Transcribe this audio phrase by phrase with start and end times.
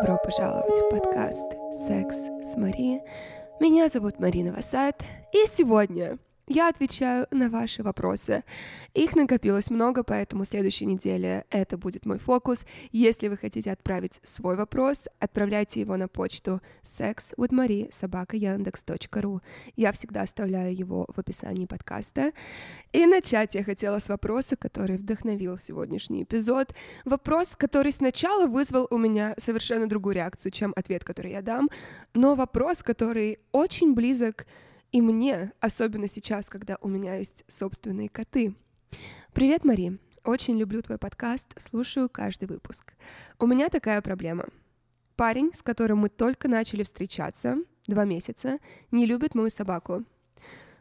[0.00, 1.46] Добро пожаловать в подкаст
[1.88, 3.02] «Секс с Мари».
[3.58, 5.02] Меня зовут Марина Васад,
[5.32, 6.18] и сегодня
[6.48, 8.44] я отвечаю на ваши вопросы.
[8.94, 12.64] Их накопилось много, поэтому следующей неделе это будет мой фокус.
[12.90, 19.40] Если вы хотите отправить свой вопрос, отправляйте его на почту sexwithmarie.yandex.ru.
[19.76, 22.32] Я всегда оставляю его в описании подкаста.
[22.92, 26.72] И начать я хотела с вопроса, который вдохновил сегодняшний эпизод.
[27.04, 31.68] Вопрос, который сначала вызвал у меня совершенно другую реакцию, чем ответ, который я дам,
[32.14, 34.46] но вопрос, который очень близок
[34.92, 38.54] и мне, особенно сейчас, когда у меня есть собственные коты.
[39.32, 39.98] Привет, Мари.
[40.24, 42.94] Очень люблю твой подкаст, слушаю каждый выпуск.
[43.38, 44.46] У меня такая проблема.
[45.16, 48.58] Парень, с которым мы только начали встречаться, два месяца,
[48.90, 50.04] не любит мою собаку.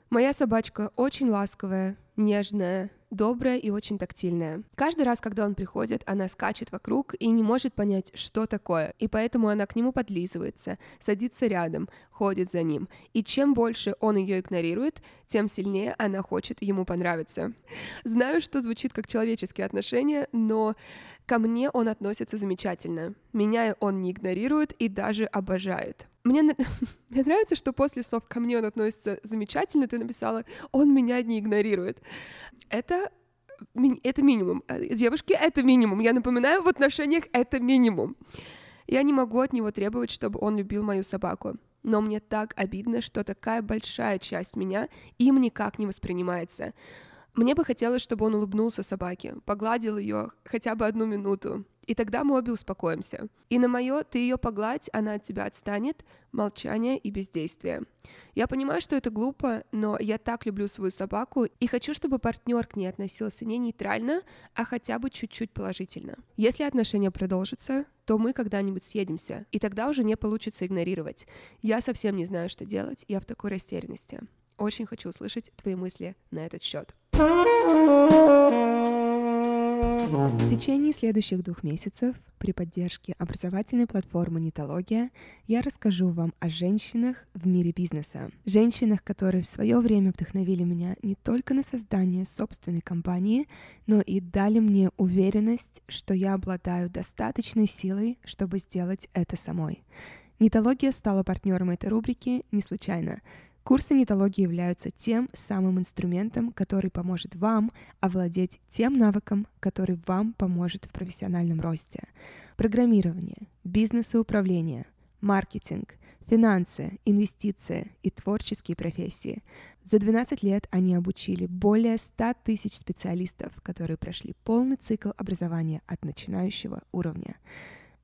[0.09, 4.63] Моя собачка очень ласковая, нежная, добрая и очень тактильная.
[4.75, 9.07] Каждый раз, когда он приходит, она скачет вокруг и не может понять, что такое, и
[9.07, 12.89] поэтому она к нему подлизывается, садится рядом, ходит за ним.
[13.13, 17.53] И чем больше он ее игнорирует, тем сильнее она хочет ему понравиться.
[18.03, 20.75] Знаю, что звучит как человеческие отношения, но
[21.27, 23.13] ко мне он относится замечательно.
[23.33, 26.07] Меня он не игнорирует и даже обожает.
[26.23, 26.41] Мне,
[27.09, 31.39] мне нравится, что после слов «ко мне он относится замечательно» ты написала «он меня не
[31.39, 32.01] игнорирует».
[32.69, 33.11] Это
[34.03, 34.63] это минимум.
[34.67, 35.99] Э, девушки, это минимум.
[35.99, 38.15] Я напоминаю, в отношениях это минимум.
[38.85, 41.57] Я не могу от него требовать, чтобы он любил мою собаку.
[41.81, 46.73] Но мне так обидно, что такая большая часть меня им никак не воспринимается.
[47.37, 52.23] Мне бы хотелось, чтобы он улыбнулся собаке, погладил ее хотя бы одну минуту, и тогда
[52.23, 53.27] мы обе успокоимся.
[53.51, 57.83] И на мое «ты ее погладь, она от тебя отстанет» молчание и бездействие.
[58.35, 62.65] Я понимаю, что это глупо, но я так люблю свою собаку и хочу, чтобы партнер
[62.67, 64.21] к ней относился не нейтрально,
[64.53, 66.15] а хотя бы чуть-чуть положительно.
[66.35, 71.27] Если отношения продолжатся, то мы когда-нибудь съедемся, и тогда уже не получится игнорировать.
[71.61, 74.21] Я совсем не знаю, что делать, я в такой растерянности.
[74.57, 76.95] Очень хочу услышать твои мысли на этот счет.
[80.37, 85.09] В течение следующих двух месяцев при поддержке образовательной платформы Нитология
[85.47, 88.29] я расскажу вам о женщинах в мире бизнеса.
[88.45, 93.47] Женщинах, которые в свое время вдохновили меня не только на создание собственной компании,
[93.87, 99.83] но и дали мне уверенность, что я обладаю достаточной силой, чтобы сделать это самой.
[100.39, 103.21] Нитология стала партнером этой рубрики не случайно.
[103.67, 110.85] Курсы нетологии являются тем самым инструментом, который поможет вам овладеть тем навыком, который вам поможет
[110.85, 112.03] в профессиональном росте.
[112.55, 114.85] Программирование, бизнес и управление,
[115.19, 115.95] маркетинг,
[116.27, 119.43] финансы, инвестиции и творческие профессии.
[119.83, 126.05] За 12 лет они обучили более 100 тысяч специалистов, которые прошли полный цикл образования от
[126.05, 127.35] начинающего уровня.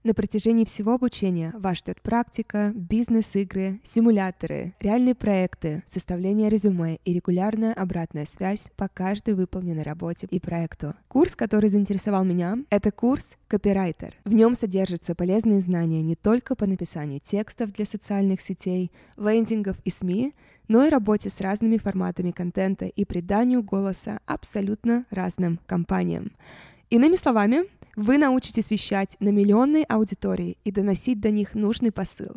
[0.03, 7.73] На протяжении всего обучения вас ждет практика, бизнес-игры, симуляторы, реальные проекты, составление резюме и регулярная
[7.73, 10.93] обратная связь по каждой выполненной работе и проекту.
[11.07, 14.17] Курс, который заинтересовал меня, это курс «Копирайтер».
[14.25, 19.89] В нем содержатся полезные знания не только по написанию текстов для социальных сетей, лендингов и
[19.89, 20.33] СМИ,
[20.67, 26.33] но и работе с разными форматами контента и приданию голоса абсолютно разным компаниям.
[26.89, 27.63] Иными словами,
[27.95, 32.35] вы научитесь вещать на миллионной аудитории и доносить до них нужный посыл.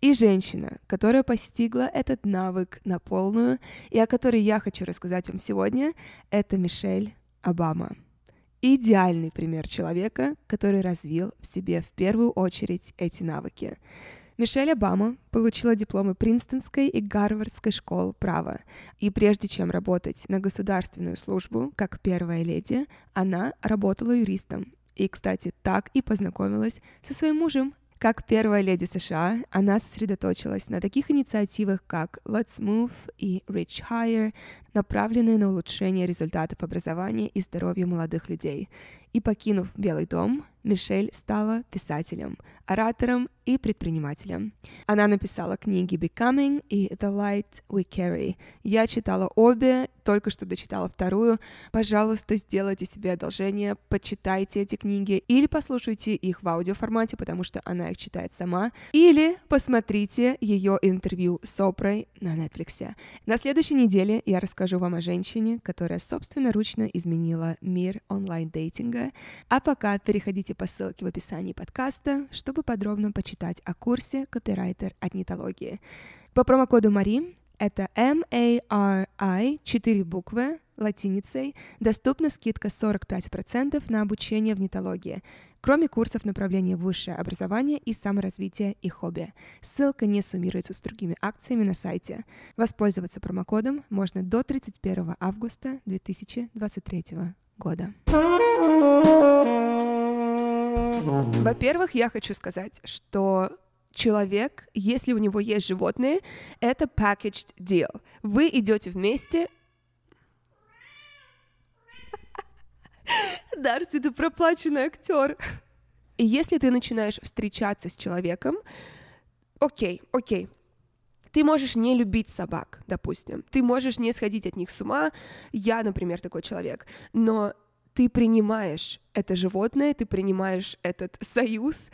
[0.00, 3.58] И женщина, которая постигла этот навык на полную,
[3.90, 5.92] и о которой я хочу рассказать вам сегодня,
[6.30, 7.90] это Мишель Обама.
[8.62, 13.76] Идеальный пример человека, который развил в себе в первую очередь эти навыки.
[14.38, 18.60] Мишель Обама получила дипломы Принстонской и Гарвардской школ права,
[18.98, 25.52] и прежде чем работать на государственную службу как первая леди, она работала юристом и, кстати,
[25.62, 27.74] так и познакомилась со своим мужем.
[27.98, 34.34] Как первая леди США, она сосредоточилась на таких инициативах, как Let's Move и Reach Higher,
[34.74, 38.68] направленные на улучшение результатов образования и здоровья молодых людей.
[39.14, 44.54] И покинув Белый дом, Мишель стала писателем, оратором и предпринимателем.
[44.86, 48.36] Она написала книги «Becoming» и «The Light We Carry».
[48.62, 51.38] Я читала обе, только что дочитала вторую.
[51.70, 57.90] Пожалуйста, сделайте себе одолжение, почитайте эти книги или послушайте их в аудиоформате, потому что она
[57.90, 62.94] их читает сама, или посмотрите ее интервью с Опрой на Netflix.
[63.26, 69.03] На следующей неделе я расскажу вам о женщине, которая собственноручно изменила мир онлайн-дейтинга,
[69.48, 75.14] а пока переходите по ссылке в описании подкаста, чтобы подробно почитать о курсе «Копирайтер от
[75.14, 75.80] нетологии».
[76.32, 85.22] По промокоду Мари это M-A-R-I, 4 буквы, латиницей, доступна скидка 45% на обучение в нетологии,
[85.60, 89.32] кроме курсов направления высшее образование и саморазвитие и хобби.
[89.60, 92.24] Ссылка не суммируется с другими акциями на сайте.
[92.56, 97.04] Воспользоваться промокодом можно до 31 августа 2023
[97.56, 97.92] года.
[101.42, 103.56] Во-первых, я хочу сказать, что
[103.92, 106.20] человек, если у него есть животные,
[106.60, 108.00] это packaged deal.
[108.22, 109.48] Вы идете вместе.
[113.56, 115.36] Дарси, ты проплаченный актер.
[116.16, 118.56] И если ты начинаешь встречаться с человеком,
[119.58, 120.48] окей, окей,
[121.34, 125.10] ты можешь не любить собак, допустим, ты можешь не сходить от них с ума,
[125.52, 127.54] я, например, такой человек, но
[127.92, 131.90] ты принимаешь это животное, ты принимаешь этот союз,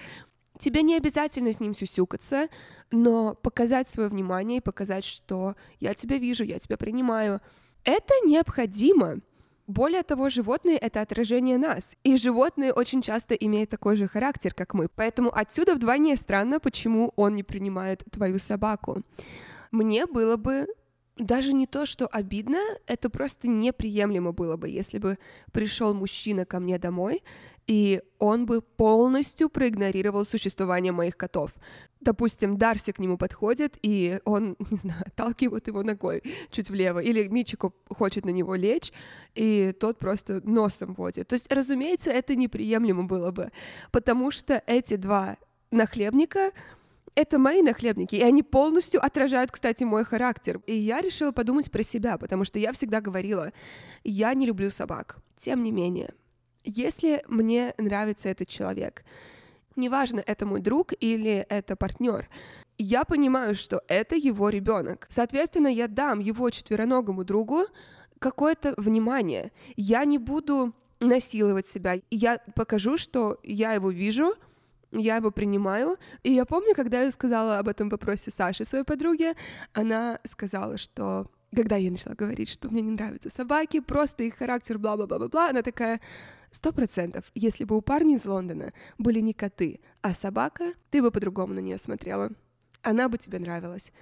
[0.58, 2.48] тебе не обязательно с ним сюсюкаться,
[2.90, 7.40] но показать свое внимание и показать, что я тебя вижу, я тебя принимаю,
[7.84, 9.20] это необходимо.
[9.70, 14.74] Более того, животные— это отражение нас, и животные очень часто имеют такой же характер, как
[14.74, 19.02] мы, поэтому отсюда вдвойне странно, почему он не принимает твою собаку.
[19.70, 20.66] Мне было бы
[21.16, 22.58] даже не то, что обидно,
[22.88, 25.18] это просто неприемлемо было бы, если бы
[25.52, 27.22] пришел мужчина ко мне домой,
[27.70, 31.52] и он бы полностью проигнорировал существование моих котов.
[32.00, 37.28] Допустим, Дарси к нему подходит, и он, не знаю, отталкивает его ногой чуть влево, или
[37.28, 38.92] Мичико хочет на него лечь,
[39.36, 41.28] и тот просто носом водит.
[41.28, 43.52] То есть, разумеется, это неприемлемо было бы,
[43.92, 45.36] потому что эти два
[45.70, 46.50] нахлебника
[47.14, 50.60] это мои нахлебники, и они полностью отражают, кстати, мой характер.
[50.66, 53.52] И я решила подумать про себя, потому что я всегда говорила,
[54.02, 55.18] я не люблю собак.
[55.38, 56.14] Тем не менее,
[56.64, 59.04] если мне нравится этот человек,
[59.76, 62.28] неважно, это мой друг или это партнер,
[62.78, 65.06] я понимаю, что это его ребенок.
[65.10, 67.66] Соответственно, я дам его четвероногому другу
[68.18, 69.52] какое-то внимание.
[69.76, 71.96] Я не буду насиловать себя.
[72.10, 74.34] Я покажу, что я его вижу,
[74.92, 75.98] я его принимаю.
[76.22, 79.34] И я помню, когда я сказала об этом вопросе Саше, своей подруге,
[79.72, 84.78] она сказала, что когда я начала говорить, что мне не нравятся собаки, просто их характер,
[84.78, 86.00] бла-бла-бла-бла, она такая,
[86.50, 91.10] сто процентов, если бы у парня из Лондона были не коты, а собака, ты бы
[91.10, 92.30] по-другому на нее смотрела.
[92.82, 93.92] Она бы тебе нравилась.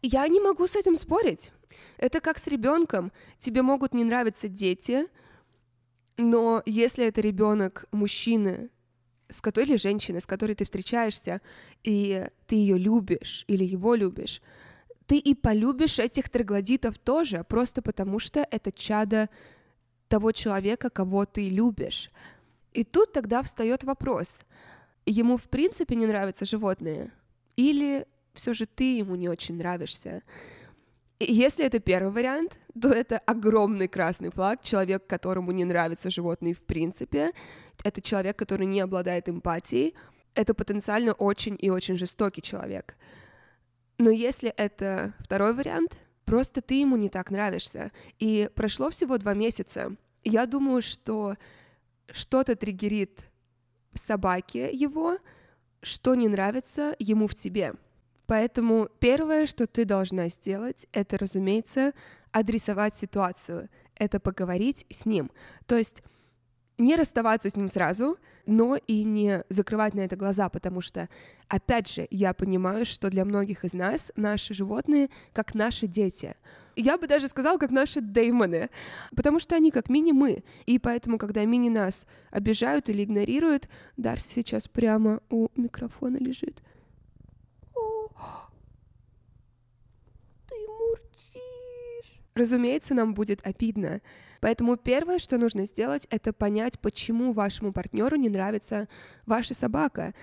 [0.00, 1.52] Я не могу с этим спорить.
[1.96, 3.12] Это как с ребенком.
[3.38, 5.06] Тебе могут не нравиться дети,
[6.16, 8.70] но если это ребенок мужчины,
[9.28, 11.40] с которой или женщины, с которой ты встречаешься,
[11.82, 14.42] и ты ее любишь или его любишь,
[15.06, 19.28] ты и полюбишь этих троглодитов тоже, просто потому что это чадо
[20.12, 22.10] того человека, кого ты любишь.
[22.74, 24.44] И тут тогда встает вопрос,
[25.06, 27.10] ему в принципе не нравятся животные,
[27.56, 30.22] или все же ты ему не очень нравишься.
[31.18, 36.62] Если это первый вариант, то это огромный красный флаг, человек, которому не нравятся животные в
[36.62, 37.32] принципе,
[37.82, 39.94] это человек, который не обладает эмпатией,
[40.34, 42.96] это потенциально очень и очень жестокий человек.
[43.96, 47.90] Но если это второй вариант, просто ты ему не так нравишься.
[48.18, 49.96] И прошло всего два месяца.
[50.24, 51.36] Я думаю, что
[52.10, 53.20] что-то триггерит
[53.94, 55.18] собаке его,
[55.82, 57.74] что не нравится ему в тебе.
[58.26, 61.92] Поэтому первое, что ты должна сделать, это, разумеется,
[62.30, 65.30] адресовать ситуацию, это поговорить с ним.
[65.66, 66.02] То есть
[66.78, 71.08] не расставаться с ним сразу, но и не закрывать на это глаза, потому что,
[71.48, 76.34] опять же, я понимаю, что для многих из нас наши животные как наши дети.
[76.76, 78.70] Я бы даже сказала, как наши деймоны,
[79.14, 80.44] потому что они как мини-мы.
[80.66, 86.62] И поэтому, когда мини нас обижают или игнорируют, Дарси сейчас прямо у микрофона лежит.
[92.34, 94.00] Разумеется, нам будет обидно.
[94.40, 98.88] Поэтому первое, что нужно сделать, это понять, почему вашему партнеру не нравится
[99.26, 100.14] ваша собака.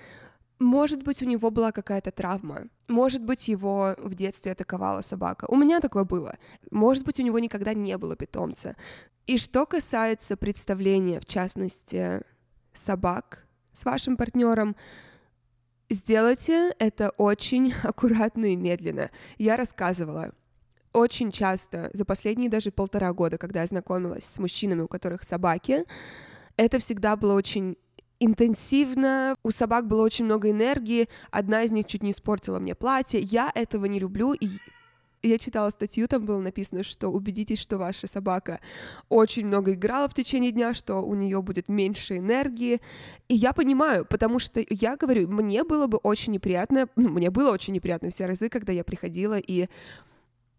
[0.60, 2.68] Может быть, у него была какая-то травма.
[2.90, 5.46] Может быть, его в детстве атаковала собака.
[5.48, 6.38] У меня такое было.
[6.70, 8.76] Может быть, у него никогда не было питомца.
[9.26, 12.22] И что касается представления, в частности,
[12.74, 14.76] собак с вашим партнером,
[15.90, 19.12] сделайте это очень аккуратно и медленно.
[19.38, 20.34] Я рассказывала,
[20.92, 25.86] очень часто за последние даже полтора года, когда я знакомилась с мужчинами, у которых собаки,
[26.58, 27.78] это всегда было очень
[28.20, 33.20] интенсивно, у собак было очень много энергии, одна из них чуть не испортила мне платье,
[33.20, 34.48] я этого не люблю, и
[35.22, 38.62] я читала статью, там было написано, что убедитесь, что ваша собака
[39.10, 42.80] очень много играла в течение дня, что у нее будет меньше энергии.
[43.28, 47.74] И я понимаю, потому что я говорю, мне было бы очень неприятно, мне было очень
[47.74, 49.68] неприятно все разы, когда я приходила и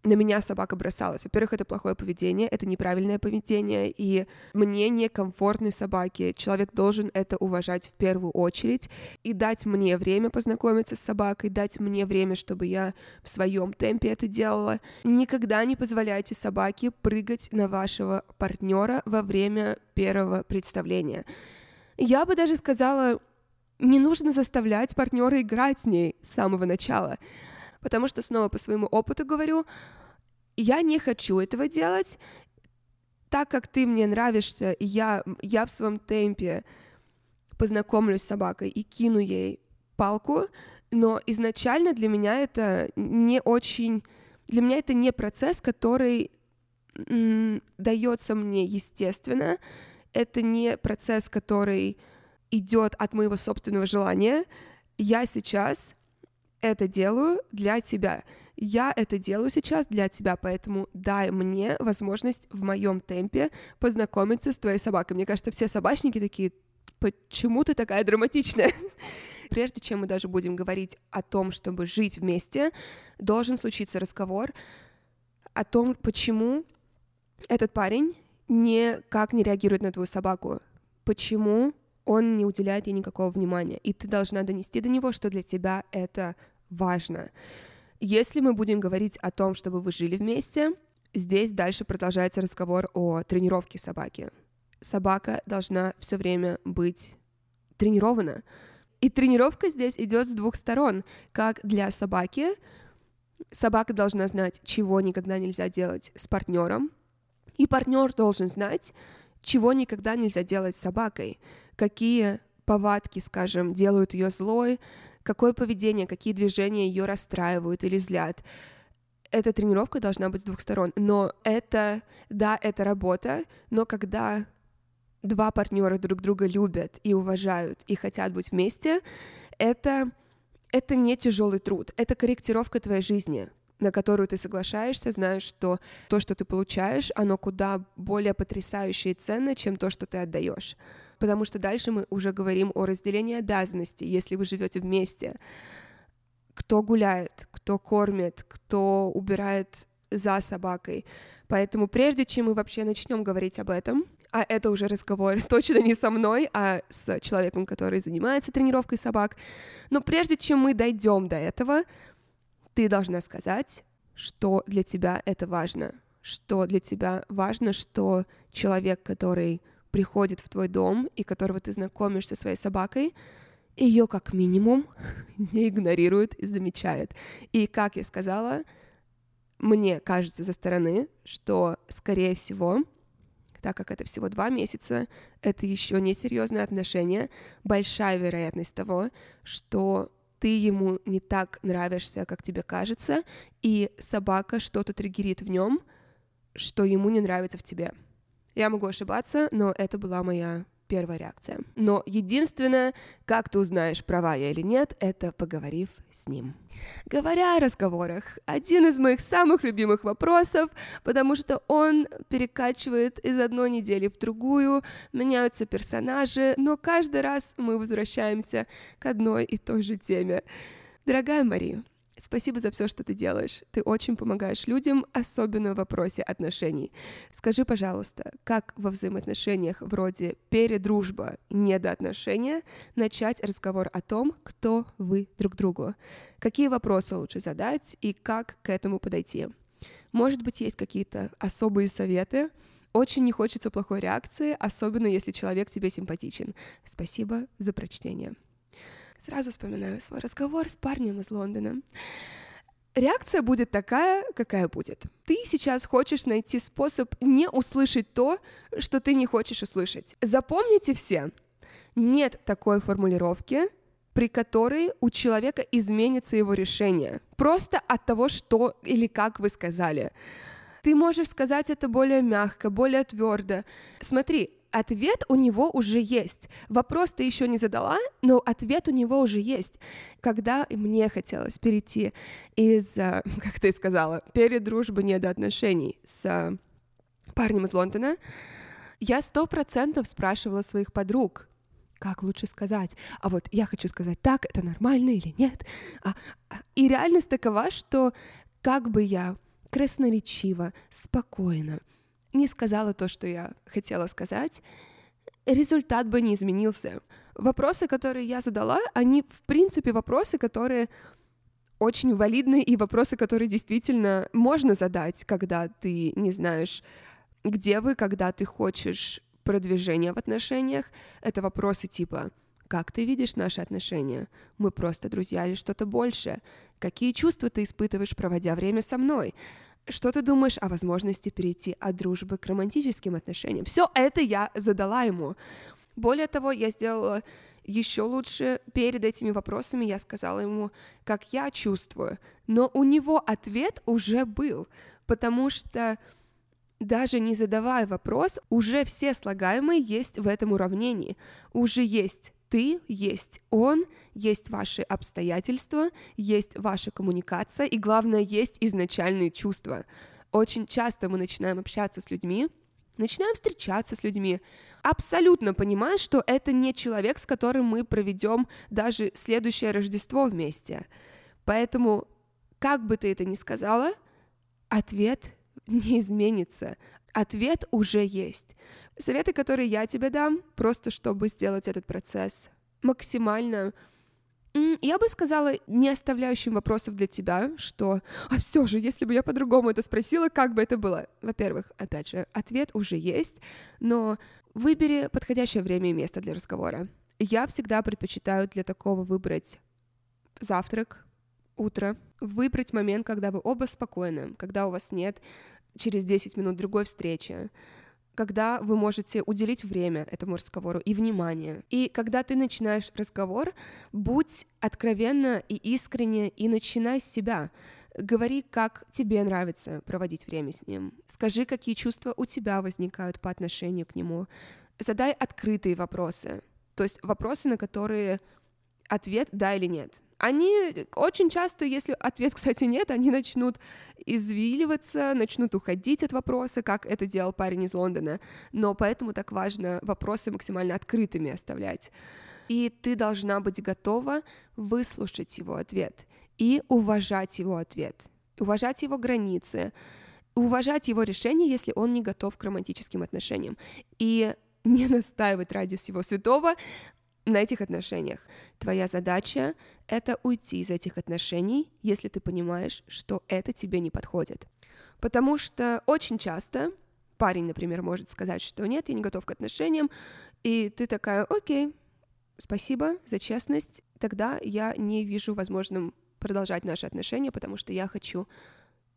[0.03, 1.25] на меня собака бросалась.
[1.25, 6.33] Во-первых, это плохое поведение, это неправильное поведение, и мне некомфортны собаки.
[6.37, 8.89] Человек должен это уважать в первую очередь
[9.23, 14.09] и дать мне время познакомиться с собакой, дать мне время, чтобы я в своем темпе
[14.09, 14.79] это делала.
[15.05, 21.25] Никогда не позволяйте собаке прыгать на вашего партнера во время первого представления.
[21.99, 23.21] Я бы даже сказала,
[23.79, 27.19] не нужно заставлять партнера играть с ней с самого начала.
[27.81, 29.67] Потому что, снова по своему опыту говорю,
[30.57, 32.19] я не хочу этого делать,
[33.29, 36.65] так как ты мне нравишься, и я, я в своем темпе
[37.57, 39.61] познакомлюсь с собакой и кину ей
[39.97, 40.47] палку,
[40.91, 44.03] но изначально для меня это не очень...
[44.49, 46.33] Для меня это не процесс, который
[47.79, 49.59] дается мне естественно,
[50.13, 51.97] это не процесс, который
[52.51, 54.45] идет от моего собственного желания.
[54.99, 55.95] Я сейчас
[56.61, 58.25] это делаю для тебя.
[58.57, 64.59] Я это делаю сейчас для тебя, поэтому дай мне возможность в моем темпе познакомиться с
[64.59, 65.15] твоей собакой.
[65.15, 66.53] Мне кажется, все собачники такие,
[66.99, 68.73] почему ты такая драматичная?
[69.51, 72.71] Прежде чем мы даже будем говорить о том, чтобы жить вместе,
[73.19, 74.53] должен случиться разговор
[75.55, 76.65] о том, почему
[77.49, 78.17] этот парень
[78.49, 80.61] никак не реагирует на твою собаку,
[81.05, 81.73] почему
[82.05, 85.85] он не уделяет ей никакого внимания, и ты должна донести до него, что для тебя
[85.93, 86.37] это
[86.71, 87.31] важно.
[88.01, 90.73] Если мы будем говорить о том, чтобы вы жили вместе,
[91.13, 94.31] здесь дальше продолжается разговор о тренировке собаки.
[94.81, 97.17] Собака должна все время быть
[97.77, 98.43] тренирована.
[99.01, 101.05] И тренировка здесь идет с двух сторон.
[101.33, 102.49] Как для собаки,
[103.51, 106.91] собака должна знать, чего никогда нельзя делать с партнером,
[107.57, 108.95] и партнер должен знать,
[109.43, 111.39] чего никогда нельзя делать с собакой,
[111.77, 114.79] какие повадки, скажем, делают ее злой,
[115.23, 118.43] какое поведение, какие движения ее расстраивают или злят.
[119.31, 120.93] Эта тренировка должна быть с двух сторон.
[120.97, 124.47] Но это, да, это работа, но когда
[125.23, 129.01] два партнера друг друга любят и уважают и хотят быть вместе,
[129.59, 130.11] это,
[130.73, 133.49] это не тяжелый труд, это корректировка твоей жизни
[133.79, 139.17] на которую ты соглашаешься, знаешь, что то, что ты получаешь, оно куда более потрясающее и
[139.17, 140.77] ценное, чем то, что ты отдаешь
[141.21, 145.37] потому что дальше мы уже говорим о разделении обязанностей, если вы живете вместе.
[146.55, 151.05] Кто гуляет, кто кормит, кто убирает за собакой.
[151.47, 155.95] Поэтому прежде чем мы вообще начнем говорить об этом, а это уже разговор точно не
[155.95, 159.37] со мной, а с человеком, который занимается тренировкой собак,
[159.91, 161.83] но прежде чем мы дойдем до этого,
[162.75, 163.85] ты должна сказать,
[164.15, 170.69] что для тебя это важно, что для тебя важно, что человек, который приходит в твой
[170.69, 173.15] дом и которого ты знакомишь со своей собакой,
[173.77, 174.87] ее как минимум
[175.53, 177.15] не игнорирует и замечает.
[177.53, 178.63] И, как я сказала,
[179.59, 182.83] мне кажется со стороны, что, скорее всего,
[183.61, 185.07] так как это всего два месяца,
[185.43, 187.31] это еще не серьезное отношение,
[187.65, 189.11] большая вероятность того,
[189.43, 193.23] что ты ему не так нравишься, как тебе кажется,
[193.61, 195.83] и собака что-то триггерит в нем,
[196.55, 197.93] что ему не нравится в тебе.
[198.55, 201.61] Я могу ошибаться, но это была моя первая реакция.
[201.77, 202.93] Но единственное,
[203.25, 206.55] как ты узнаешь, права я или нет, это поговорив с ним.
[207.07, 210.71] Говоря о разговорах, один из моих самых любимых вопросов,
[211.05, 217.79] потому что он перекачивает из одной недели в другую, меняются персонажи, но каждый раз мы
[217.79, 218.67] возвращаемся
[218.99, 220.43] к одной и той же теме.
[221.07, 221.85] Дорогая Мария,
[222.23, 223.63] Спасибо за все, что ты делаешь.
[223.71, 226.93] Ты очень помогаешь людям, особенно в вопросе отношений.
[227.33, 232.63] Скажи, пожалуйста, как во взаимоотношениях вроде передружба, недоотношения
[232.95, 235.95] начать разговор о том, кто вы друг другу?
[236.39, 239.49] Какие вопросы лучше задать и как к этому подойти?
[240.13, 242.51] Может быть, есть какие-то особые советы?
[242.93, 246.55] Очень не хочется плохой реакции, особенно если человек тебе симпатичен.
[246.85, 248.35] Спасибо за прочтение.
[249.25, 251.83] Сразу вспоминаю свой разговор с парнем из Лондона.
[252.95, 255.05] Реакция будет такая, какая будет.
[255.27, 258.39] Ты сейчас хочешь найти способ не услышать то,
[258.79, 260.17] что ты не хочешь услышать.
[260.21, 261.31] Запомните все,
[261.95, 263.69] нет такой формулировки,
[264.13, 267.21] при которой у человека изменится его решение.
[267.37, 270.13] Просто от того, что или как вы сказали.
[270.83, 273.65] Ты можешь сказать это более мягко, более твердо.
[274.01, 276.49] Смотри, ответ у него уже есть.
[276.69, 279.79] Вопрос ты еще не задала, но ответ у него уже есть.
[280.21, 282.13] Когда мне хотелось перейти
[282.57, 286.57] из, э, как ты сказала, перед дружбы не до отношений с э,
[287.35, 288.17] парнем из Лондона,
[289.01, 291.49] я сто процентов спрашивала своих подруг,
[291.99, 295.65] как лучше сказать, а вот я хочу сказать так, это нормально или нет.
[296.03, 296.15] А,
[296.49, 298.13] а и реальность такова, что
[298.63, 299.37] как бы я
[299.71, 301.81] красноречиво, спокойно
[302.33, 304.63] не сказала то, что я хотела сказать,
[305.47, 307.01] результат бы не изменился.
[307.35, 310.89] Вопросы, которые я задала, они, в принципе, вопросы, которые
[311.79, 316.83] очень валидны и вопросы, которые действительно можно задать, когда ты не знаешь,
[317.43, 320.87] где вы, когда ты хочешь продвижения в отношениях.
[321.23, 322.31] Это вопросы типа
[322.69, 324.29] «Как ты видишь наши отношения?
[324.59, 326.43] Мы просто друзья или что-то большее?
[326.79, 329.35] Какие чувства ты испытываешь, проводя время со мной?
[329.89, 333.65] Что ты думаешь о возможности перейти от дружбы к романтическим отношениям?
[333.65, 335.37] Все это я задала ему.
[335.97, 337.23] Более того, я сделала
[337.65, 340.71] еще лучше перед этими вопросами я сказала ему,
[341.05, 344.67] как я чувствую, но у него ответ уже был,
[345.07, 345.99] потому что
[346.81, 351.17] даже не задавая вопрос, уже все слагаемые есть в этом уравнении,
[351.53, 359.31] уже есть ты, есть он, есть ваши обстоятельства, есть ваша коммуникация, и главное, есть изначальные
[359.31, 359.87] чувства.
[360.33, 362.49] Очень часто мы начинаем общаться с людьми,
[362.97, 364.41] начинаем встречаться с людьми,
[364.83, 370.87] абсолютно понимая, что это не человек, с которым мы проведем даже следующее Рождество вместе.
[371.45, 372.09] Поэтому,
[372.59, 373.93] как бы ты это ни сказала,
[374.69, 376.77] ответ не изменится.
[377.13, 378.55] Ответ уже есть.
[378.97, 382.51] Советы, которые я тебе дам, просто чтобы сделать этот процесс
[382.83, 383.73] максимально
[384.83, 388.01] я бы сказала, не оставляющим вопросов для тебя, что
[388.31, 392.09] «А все же, если бы я по-другому это спросила, как бы это было?» Во-первых, опять
[392.09, 393.37] же, ответ уже есть,
[393.79, 394.19] но
[394.55, 396.89] выбери подходящее время и место для разговора.
[397.21, 399.61] Я всегда предпочитаю для такого выбрать
[400.41, 401.07] завтрак,
[401.57, 405.21] утро, выбрать момент, когда вы оба спокойны, когда у вас нет
[405.77, 407.51] через 10 минут другой встречи,
[408.15, 411.63] когда вы можете уделить время этому разговору и внимание.
[411.71, 413.55] И когда ты начинаешь разговор,
[413.93, 417.51] будь откровенно и искренне и начинай с себя.
[417.97, 420.93] Говори, как тебе нравится проводить время с ним.
[421.13, 424.27] Скажи, какие чувства у тебя возникают по отношению к нему.
[424.79, 426.43] Задай открытые вопросы.
[426.75, 428.21] То есть вопросы, на которые
[428.89, 433.57] ответ да или нет они очень часто, если ответ, кстати, нет, они начнут
[434.07, 438.21] извиливаться, начнут уходить от вопроса, как это делал парень из Лондона.
[438.53, 441.91] Но поэтому так важно вопросы максимально открытыми оставлять.
[442.49, 444.23] И ты должна быть готова
[444.57, 446.07] выслушать его ответ
[446.37, 447.97] и уважать его ответ,
[448.39, 449.73] уважать его границы,
[450.35, 453.57] уважать его решение, если он не готов к романтическим отношениям.
[453.99, 456.55] И не настаивать ради всего святого
[457.27, 458.21] на этих отношениях.
[458.59, 459.55] Твоя задача—
[459.87, 464.47] это уйти из этих отношений, если ты понимаешь, что это тебе не подходит.
[465.01, 466.73] Потому что очень часто
[467.19, 469.91] парень, например, может сказать, что нет, я не готов к отношениям,
[470.43, 471.75] и ты такая, окей,
[472.39, 478.27] спасибо за честность, тогда я не вижу возможным продолжать наши отношения, потому что я хочу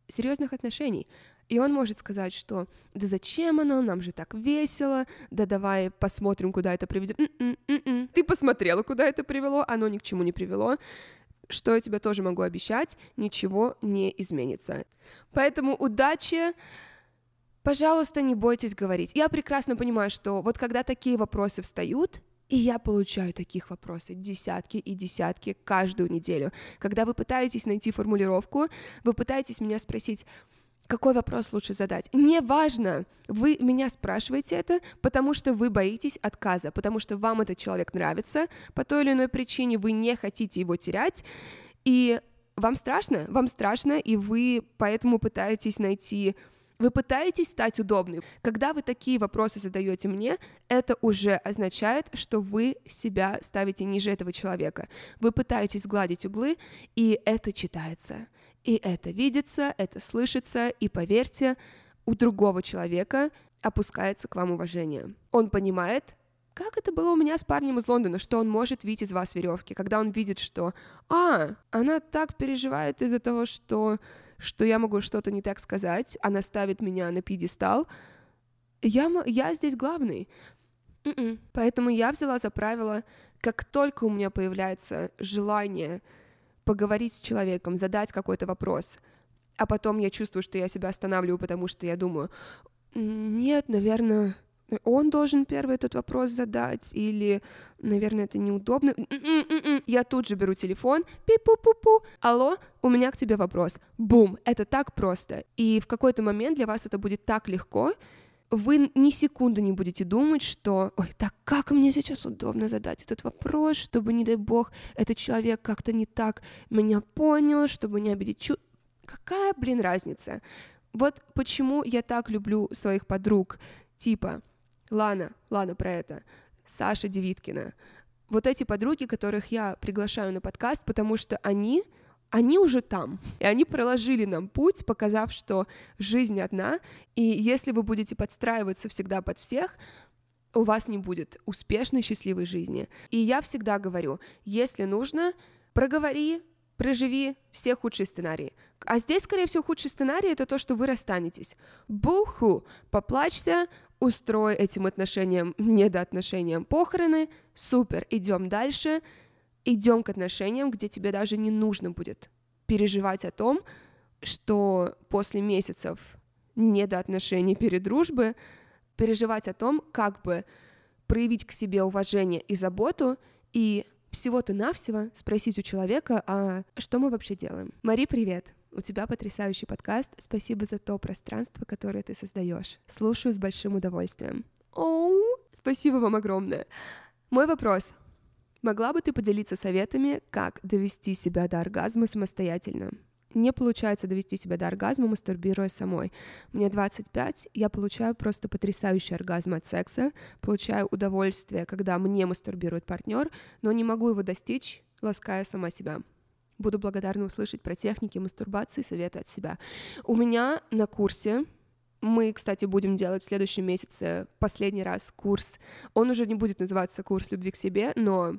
[0.07, 1.07] серьезных отношений.
[1.49, 6.51] И он может сказать, что да зачем оно, нам же так весело, да давай посмотрим,
[6.53, 7.19] куда это приведет.
[7.19, 8.08] М-м, м-м.
[8.08, 10.77] Ты посмотрела, куда это привело, оно ни к чему не привело.
[11.49, 14.86] Что я тебе тоже могу обещать, ничего не изменится.
[15.34, 16.53] Поэтому удачи,
[17.63, 19.12] пожалуйста, не бойтесь говорить.
[19.13, 24.77] Я прекрасно понимаю, что вот когда такие вопросы встают, и я получаю таких вопросов десятки
[24.77, 26.51] и десятки каждую неделю.
[26.77, 28.67] Когда вы пытаетесь найти формулировку,
[29.03, 30.25] вы пытаетесь меня спросить,
[30.88, 32.10] какой вопрос лучше задать.
[32.13, 37.93] Неважно, вы меня спрашиваете это, потому что вы боитесь отказа, потому что вам этот человек
[37.93, 41.24] нравится, по той или иной причине вы не хотите его терять,
[41.86, 42.22] и
[42.56, 46.36] вам страшно, вам страшно, и вы поэтому пытаетесь найти
[46.80, 48.22] вы пытаетесь стать удобной.
[48.41, 54.34] Когда вы такие вопросы задаете мне, это уже означает, что вы себя ставите ниже этого
[54.34, 54.89] человека.
[55.22, 56.58] Вы пытаетесь гладить углы,
[56.96, 58.28] и это читается.
[58.63, 61.58] И это видится, это слышится, и поверьте,
[62.06, 63.30] у другого человека
[63.62, 65.13] опускается к вам уважение.
[65.32, 66.15] Он понимает,
[66.54, 69.36] как это было у меня с парнем из Лондона, что он может видеть из вас
[69.36, 70.73] веревки, когда он видит, что
[71.10, 73.99] «А, она так переживает из-за того, что
[74.38, 77.88] что я могу что-то не так сказать, она ставит меня на пьедестал,
[78.82, 80.28] я, я здесь главный.
[81.06, 81.13] Mm-mm.
[81.17, 81.39] М-м.
[81.54, 83.04] Поэтому я взяла за правило,
[83.39, 86.02] как только у меня появляется желание
[86.63, 88.99] поговорить с человеком, задать какой-то вопрос,
[89.58, 92.30] а потом я чувствую, что я себя останавливаю, потому что я думаю,
[92.95, 94.36] нет, наверное,
[94.84, 97.41] он должен первый этот вопрос задать, или,
[97.80, 98.95] наверное, это неудобно.
[99.86, 103.78] Я тут же беру телефон, пи-пу-пу-пу, алло, у меня к тебе вопрос.
[103.97, 105.43] Бум, это так просто.
[105.58, 107.93] И в какой-то момент для вас это будет так легко,
[108.58, 113.24] вы ни секунды не будете думать, что «Ой, так как мне сейчас удобно задать этот
[113.24, 118.39] вопрос, чтобы, не дай бог, этот человек как-то не так меня понял, чтобы не обидеть
[118.39, 118.58] чу...»
[119.06, 120.42] Какая, блин, разница?
[120.94, 123.60] Вот почему я так люблю своих подруг,
[123.98, 124.42] типа
[124.89, 126.24] Лана, Лана про это,
[126.66, 127.74] Саша Девиткина.
[128.30, 131.84] Вот эти подруги, которых я приглашаю на подкаст, потому что они
[132.34, 135.67] они уже там, и они проложили нам путь, показав, что
[136.00, 136.80] жизнь одна,
[137.15, 139.78] и если вы будете подстраиваться всегда под всех,
[140.56, 142.89] у вас не будет успешной, счастливой жизни.
[143.12, 145.34] И я всегда говорю, если нужно,
[145.74, 146.41] проговори,
[146.76, 148.54] проживи все худшие сценарии.
[148.84, 151.56] А здесь, скорее всего, худший сценарий— это то, что вы расстанетесь.
[151.88, 152.65] Буху!
[152.89, 153.67] Поплачься,
[154.00, 159.04] устрой этим отношениям, недоотношениям похороны, супер, идем дальше,
[159.65, 162.30] идем к отношениям, где тебе даже не нужно будет
[162.65, 163.62] переживать о том,
[164.21, 165.99] что после месяцев
[166.56, 168.36] недоотношений передружбы
[168.95, 170.45] переживать о том, как бы
[171.08, 173.17] проявить к себе уважение и заботу
[173.52, 177.73] и всего-то навсего спросить у человека, а что мы вообще делаем.
[177.82, 178.54] Мари, привет!
[178.71, 180.10] У тебя потрясающий подкаст.
[180.17, 182.80] Спасибо за то пространство, которое ты создаешь.
[182.88, 184.45] Слушаю с большим удовольствием.
[184.71, 185.21] Оу,
[185.56, 186.65] спасибо вам огромное.
[187.30, 187.93] Мой вопрос.
[188.63, 192.91] Могла бы ты поделиться советами, как довести себя до оргазма самостоятельно?
[193.36, 196.13] не получается довести себя до оргазма, мастурбируя самой.
[196.52, 203.32] Мне 25, я получаю просто потрясающий оргазм от секса, получаю удовольствие, когда мне мастурбирует партнер,
[203.63, 206.02] но не могу его достичь, лаская сама себя.
[206.60, 209.58] Буду благодарна услышать про техники мастурбации и советы от себя.
[210.04, 211.45] У меня на курсе
[212.02, 215.56] мы, кстати, будем делать в следующем месяце последний раз курс.
[215.93, 218.38] Он уже не будет называться «Курс любви к себе», но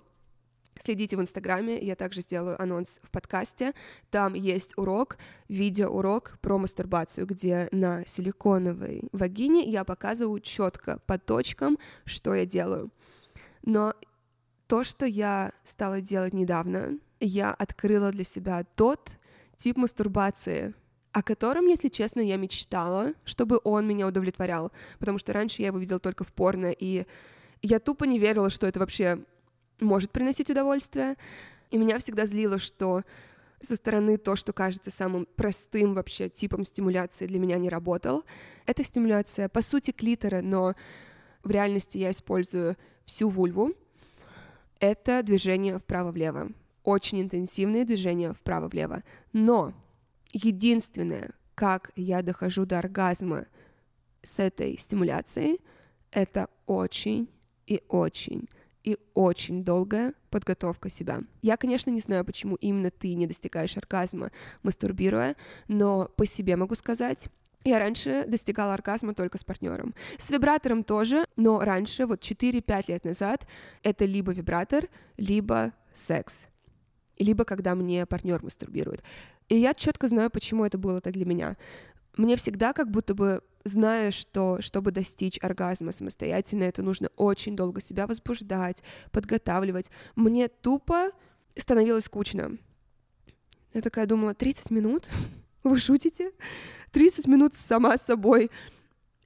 [0.82, 3.74] Следите в Инстаграме, я также сделаю анонс в подкасте.
[4.10, 11.78] Там есть урок, видеоурок про мастурбацию, где на силиконовой вагине я показываю четко по точкам,
[12.04, 12.90] что я делаю.
[13.62, 13.94] Но
[14.66, 19.16] то, что я стала делать недавно, я открыла для себя тот
[19.56, 20.74] тип мастурбации,
[21.12, 25.78] о котором, если честно, я мечтала, чтобы он меня удовлетворял, потому что раньше я его
[25.78, 27.06] видела только в порно, и
[27.62, 29.24] я тупо не верила, что это вообще
[29.84, 31.16] может приносить удовольствие.
[31.70, 33.02] И меня всегда злило, что
[33.60, 38.24] со стороны то, что кажется самым простым вообще типом стимуляции для меня не работал.
[38.66, 40.74] Это стимуляция, по сути, клитора, но
[41.42, 43.72] в реальности я использую всю вульву.
[44.80, 46.50] Это движение вправо-влево.
[46.82, 49.02] Очень интенсивные движения вправо-влево.
[49.32, 49.72] Но
[50.32, 53.46] единственное, как я дохожу до оргазма
[54.22, 55.60] с этой стимуляцией,
[56.10, 57.28] это очень
[57.66, 58.48] и очень
[58.84, 61.22] и очень долгая подготовка себя.
[61.42, 64.30] Я, конечно, не знаю, почему именно ты не достигаешь оргазма,
[64.62, 65.36] мастурбируя,
[65.68, 67.28] но по себе могу сказать,
[67.64, 69.94] я раньше достигала оргазма только с партнером.
[70.18, 73.48] С вибратором тоже, но раньше, вот 4-5 лет назад,
[73.82, 76.48] это либо вибратор, либо секс.
[77.18, 79.02] Либо когда мне партнер мастурбирует.
[79.48, 81.56] И я четко знаю, почему это было так для меня.
[82.16, 87.80] Мне всегда как будто бы зная, что чтобы достичь оргазма самостоятельно, это нужно очень долго
[87.80, 89.90] себя возбуждать, подготавливать.
[90.14, 91.10] Мне тупо
[91.56, 92.58] становилось скучно.
[93.72, 95.08] Я такая думала, 30 минут?
[95.64, 96.32] Вы шутите?
[96.92, 98.50] 30 минут сама с собой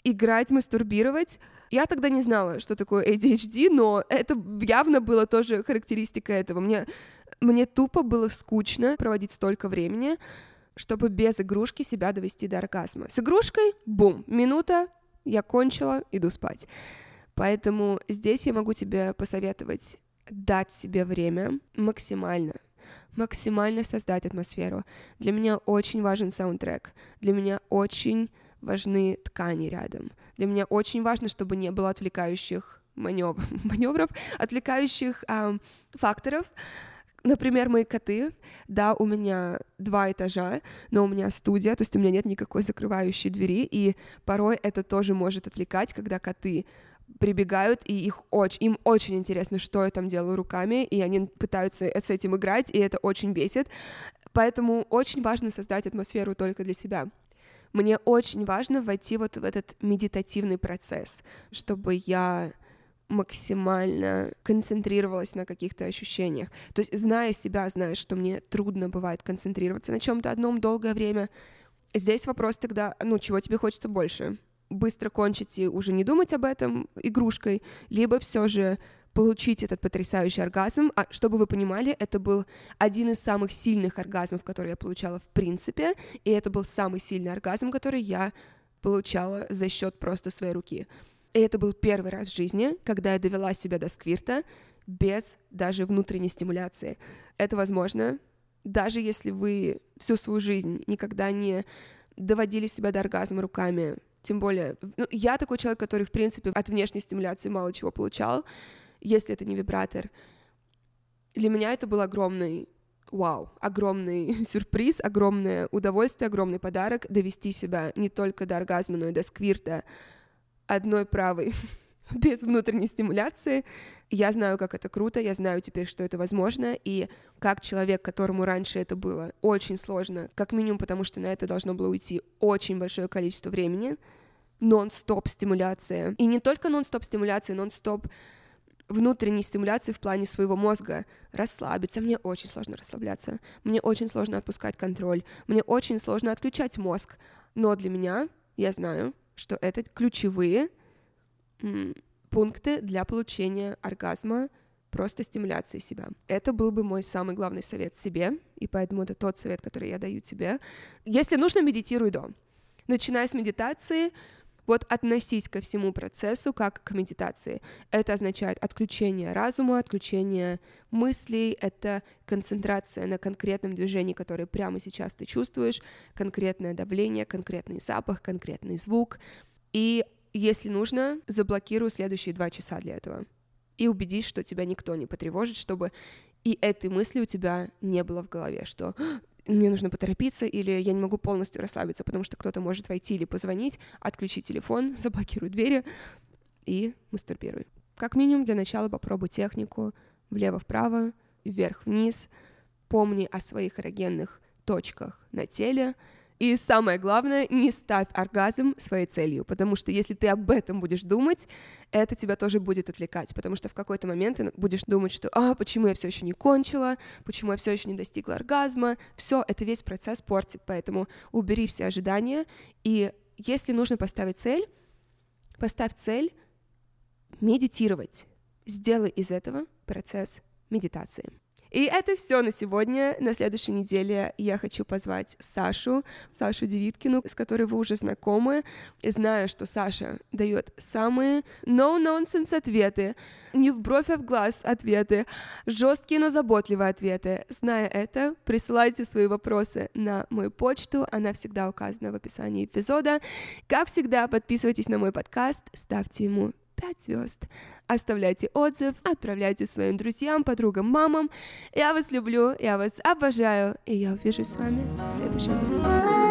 [0.05, 1.39] играть, мастурбировать.
[1.71, 6.61] Я тогда не знала, что такое ADHD, но это явно было тоже характеристика этого.
[6.61, 6.87] Мне,
[7.41, 10.17] мне тупо было скучно проводить столько времени,
[10.79, 13.09] чтобы без игрушки себя довести до оргазма.
[13.09, 14.87] С игрушкой, бум, минута,
[15.25, 16.67] я кончила, иду спать.
[17.35, 19.99] Поэтому здесь я могу тебе посоветовать
[20.31, 22.55] дать себе время максимально,
[23.17, 24.85] максимально создать атмосферу.
[25.19, 30.13] Для меня очень важен саундтрек, для меня очень важны ткани рядом.
[30.37, 35.61] Для меня очень важно, чтобы не было отвлекающих маневр, маневров, отвлекающих эм,
[35.95, 36.53] факторов,
[37.25, 38.33] Например, мои коты,
[38.69, 42.63] да, у меня два этажа, но у меня студия, то есть у меня нет никакой
[42.63, 46.65] закрывающей двери, и порой это тоже может отвлекать, когда коты
[47.19, 51.87] прибегают, и их очень, им очень интересно, что я там делаю руками, и они пытаются
[51.87, 53.69] с этим играть, и это очень бесит.
[54.33, 57.09] Поэтому очень важно создать атмосферу только для себя.
[57.73, 62.53] Мне очень важно войти вот в этот медитативный процесс, чтобы я
[63.09, 66.51] максимально концентрировалась на каких-то ощущениях.
[66.75, 71.31] То есть, зная себя, зная, что мне трудно бывает концентрироваться на чем-то одном долгое время,
[71.95, 74.39] здесь вопрос тогда, ну, чего тебе хочется больше?
[74.71, 78.79] Быстро кончить и уже не думать об этом игрушкой, либо все же
[79.15, 80.93] получить этот потрясающий оргазм.
[80.95, 82.45] А чтобы вы понимали, это был
[82.77, 85.95] один из самых сильных оргазмов, которые я получала в принципе,
[86.25, 88.33] и это был самый сильный оргазм, который я
[88.83, 90.87] получала за счет просто своей руки.
[91.39, 94.43] И это был первый раз в жизни, когда я довела себя до сквирта
[94.89, 96.99] без даже внутренней стимуляции.
[97.37, 98.19] Это возможно
[98.65, 101.65] даже если вы всю свою жизнь никогда не
[102.17, 106.69] доводили себя до оргазма руками, тем более, ну, я такой человек, который, в принципе, от
[106.71, 108.45] внешней стимуляции мало чего получал,
[109.01, 110.11] если это не вибратор.
[111.35, 112.69] Для меня это был огромный
[113.13, 119.13] вау, огромный сюрприз, огромное удовольствие, огромный подарок довести себя не только до оргазма, но и
[119.13, 119.85] до сквирта
[120.69, 121.53] одной правой
[122.13, 123.65] без внутренней стимуляции.
[124.11, 127.09] Я знаю, как это круто, я знаю теперь, что это возможно, и
[127.41, 131.75] как человек, которому раньше это было очень сложно, как минимум потому, что на это должно
[131.75, 133.97] было уйти очень большое количество времени,
[134.61, 136.15] нон-стоп стимуляция.
[136.19, 138.07] И не только нон-стоп стимуляция, нон-стоп
[138.89, 141.05] внутренней стимуляции в плане своего мозга.
[141.33, 142.01] Расслабиться.
[142.01, 143.39] Мне очень сложно расслабляться.
[143.63, 145.23] Мне очень сложно отпускать контроль.
[145.47, 147.19] Мне очень сложно отключать мозг.
[147.55, 150.69] Но для меня, я знаю, что это ключевые
[152.31, 154.49] пункты для получения оргазма,
[154.91, 156.09] просто стимуляции себя.
[156.27, 159.99] Это был бы мой самый главный совет себе, и поэтому это тот совет, который я
[159.99, 160.59] даю тебе.
[161.05, 162.31] Если нужно, медитируй до.
[162.87, 164.13] Начиная с медитации,
[164.69, 167.61] вот относись ко всему процессу как к медитации.
[167.91, 170.61] Это означает отключение разума, отключение
[170.93, 175.83] мыслей, это концентрация на конкретном движении, которое прямо сейчас ты чувствуешь,
[176.15, 179.19] конкретное давление, конкретный запах, конкретный звук.
[179.73, 183.25] И если нужно, заблокируй следующие два часа для этого.
[183.79, 185.93] И убедись, что тебя никто не потревожит, чтобы
[186.45, 188.95] и этой мысли у тебя не было в голове, что
[189.49, 193.25] мне нужно поторопиться, или я не могу полностью расслабиться, потому что кто-то может войти или
[193.25, 195.85] позвонить, отключи телефон, заблокируй двери
[196.67, 197.67] и мастурбируй.
[197.97, 199.93] Как минимум для начала попробуй технику
[200.31, 201.13] влево-вправо,
[201.45, 202.29] вверх-вниз,
[202.89, 205.95] помни о своих эрогенных точках на теле—
[206.39, 211.03] и самое главное, не ставь оргазм своей целью, потому что если ты об этом будешь
[211.03, 211.49] думать,
[211.91, 215.55] это тебя тоже будет отвлекать, потому что в какой-то момент ты будешь думать, что «А,
[215.55, 216.97] почему я все еще не кончила?
[217.25, 221.87] Почему я все еще не достигла оргазма?» Все, это весь процесс портит, поэтому убери все
[221.87, 222.47] ожидания,
[222.85, 224.69] и если нужно поставить цель,
[225.59, 226.33] поставь цель
[227.41, 228.27] медитировать.
[228.65, 231.25] Сделай из этого процесс медитации.
[231.71, 233.17] И это все на сегодня.
[233.21, 238.63] На следующей неделе я хочу позвать Сашу, Сашу Девиткину, с которой вы уже знакомы.
[239.03, 243.17] И знаю, что Саша дает самые no-nonsense ответы,
[243.53, 245.27] не в бровь, а в глаз ответы,
[245.67, 247.45] жесткие, но заботливые ответы.
[247.49, 253.21] Зная это, присылайте свои вопросы на мою почту, она всегда указана в описании эпизода.
[253.67, 257.45] Как всегда, подписывайтесь на мой подкаст, ставьте ему 5 звезд.
[257.87, 261.31] Оставляйте отзыв, отправляйте своим друзьям, подругам, мамам.
[261.75, 266.28] Я вас люблю, я вас обожаю, и я увижусь с вами в следующем выпуске.